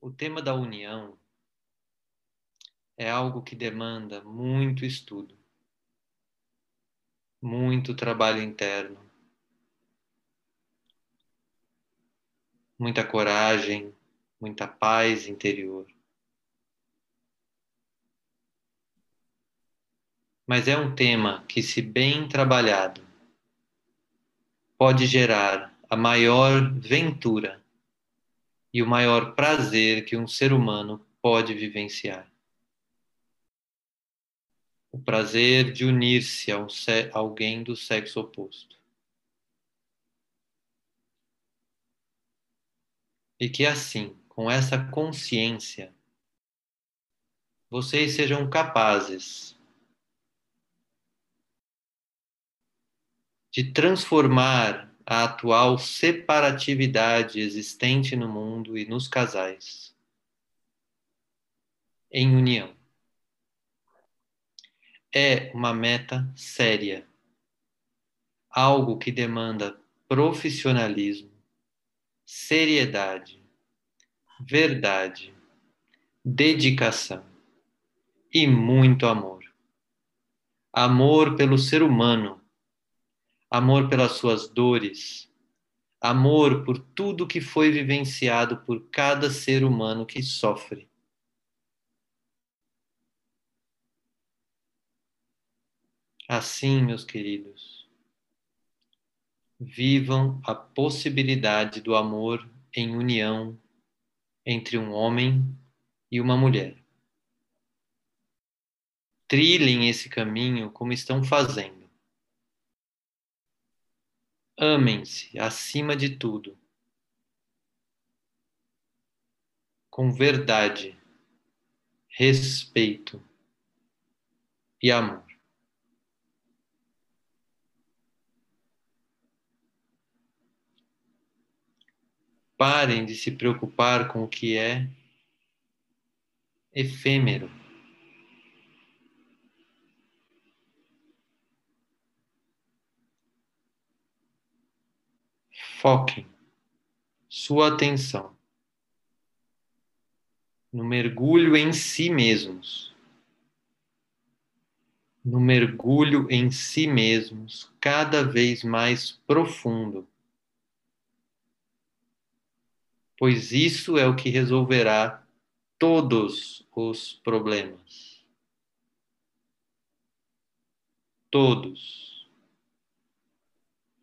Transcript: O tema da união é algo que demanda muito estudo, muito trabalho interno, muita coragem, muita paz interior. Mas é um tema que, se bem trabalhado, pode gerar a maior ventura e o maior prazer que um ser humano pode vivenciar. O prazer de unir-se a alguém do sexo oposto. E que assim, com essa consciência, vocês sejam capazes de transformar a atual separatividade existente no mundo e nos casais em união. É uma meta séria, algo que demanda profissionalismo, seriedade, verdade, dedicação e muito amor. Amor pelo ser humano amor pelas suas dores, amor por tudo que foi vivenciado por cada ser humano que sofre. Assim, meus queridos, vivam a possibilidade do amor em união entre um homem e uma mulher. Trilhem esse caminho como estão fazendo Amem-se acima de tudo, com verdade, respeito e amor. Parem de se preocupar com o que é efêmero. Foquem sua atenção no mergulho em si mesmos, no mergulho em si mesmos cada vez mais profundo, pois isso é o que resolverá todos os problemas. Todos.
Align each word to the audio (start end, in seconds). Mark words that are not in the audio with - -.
O 0.00 0.12
tema 0.12 0.40
da 0.40 0.54
união 0.54 1.18
é 2.96 3.10
algo 3.10 3.42
que 3.42 3.56
demanda 3.56 4.22
muito 4.22 4.84
estudo, 4.84 5.36
muito 7.42 7.96
trabalho 7.96 8.40
interno, 8.40 8.98
muita 12.78 13.04
coragem, 13.04 13.92
muita 14.40 14.68
paz 14.68 15.26
interior. 15.26 15.86
Mas 20.46 20.68
é 20.68 20.78
um 20.78 20.94
tema 20.94 21.44
que, 21.46 21.60
se 21.60 21.82
bem 21.82 22.28
trabalhado, 22.28 23.06
pode 24.78 25.06
gerar 25.06 25.76
a 25.90 25.96
maior 25.96 26.72
ventura 26.72 27.57
e 28.72 28.82
o 28.82 28.86
maior 28.86 29.34
prazer 29.34 30.04
que 30.04 30.16
um 30.16 30.26
ser 30.26 30.52
humano 30.52 31.04
pode 31.22 31.54
vivenciar. 31.54 32.30
O 34.90 34.98
prazer 34.98 35.72
de 35.72 35.84
unir-se 35.84 36.50
a 36.50 36.58
alguém 37.12 37.62
do 37.62 37.76
sexo 37.76 38.20
oposto. 38.20 38.78
E 43.40 43.48
que 43.48 43.64
assim, 43.64 44.16
com 44.28 44.50
essa 44.50 44.78
consciência, 44.90 45.94
vocês 47.70 48.14
sejam 48.14 48.48
capazes 48.48 49.56
de 53.50 53.72
transformar 53.72 54.87
a 55.10 55.24
atual 55.24 55.78
separatividade 55.78 57.40
existente 57.40 58.14
no 58.14 58.28
mundo 58.28 58.76
e 58.76 58.84
nos 58.84 59.08
casais 59.08 59.96
em 62.12 62.36
união. 62.36 62.76
É 65.10 65.50
uma 65.54 65.72
meta 65.72 66.30
séria, 66.36 67.08
algo 68.50 68.98
que 68.98 69.10
demanda 69.10 69.80
profissionalismo, 70.06 71.32
seriedade, 72.26 73.42
verdade, 74.38 75.34
dedicação 76.22 77.24
e 78.30 78.46
muito 78.46 79.06
amor. 79.06 79.42
Amor 80.70 81.34
pelo 81.34 81.56
ser 81.56 81.82
humano 81.82 82.38
amor 83.50 83.88
pelas 83.88 84.12
suas 84.12 84.48
dores, 84.48 85.32
amor 86.00 86.64
por 86.64 86.78
tudo 86.78 87.26
que 87.26 87.40
foi 87.40 87.70
vivenciado 87.70 88.58
por 88.58 88.88
cada 88.90 89.30
ser 89.30 89.64
humano 89.64 90.04
que 90.04 90.22
sofre. 90.22 90.88
Assim, 96.28 96.82
meus 96.82 97.04
queridos, 97.04 97.88
vivam 99.58 100.40
a 100.44 100.54
possibilidade 100.54 101.80
do 101.80 101.96
amor 101.96 102.46
em 102.74 102.94
união 102.94 103.58
entre 104.44 104.76
um 104.76 104.92
homem 104.92 105.42
e 106.10 106.20
uma 106.20 106.36
mulher. 106.36 106.76
Trilhem 109.26 109.88
esse 109.88 110.10
caminho 110.10 110.70
como 110.70 110.92
estão 110.92 111.24
fazendo 111.24 111.77
Amem-se 114.60 115.38
acima 115.38 115.94
de 115.94 116.16
tudo, 116.16 116.58
com 119.88 120.10
verdade, 120.10 120.98
respeito 122.08 123.22
e 124.82 124.90
amor. 124.90 125.24
Parem 132.56 133.06
de 133.06 133.14
se 133.14 133.30
preocupar 133.30 134.08
com 134.08 134.24
o 134.24 134.28
que 134.28 134.56
é 134.56 134.90
efêmero. 136.74 137.57
Foquem 145.80 146.26
sua 147.28 147.72
atenção 147.72 148.36
no 150.72 150.84
mergulho 150.84 151.56
em 151.56 151.72
si 151.72 152.10
mesmos, 152.10 152.92
no 155.24 155.38
mergulho 155.38 156.28
em 156.32 156.50
si 156.50 156.88
mesmos 156.88 157.72
cada 157.80 158.24
vez 158.24 158.64
mais 158.64 159.12
profundo, 159.24 160.04
pois 163.16 163.52
isso 163.52 163.96
é 163.96 164.04
o 164.04 164.16
que 164.16 164.30
resolverá 164.30 165.24
todos 165.78 166.66
os 166.74 167.20
problemas. 167.22 168.26
Todos. 171.30 172.17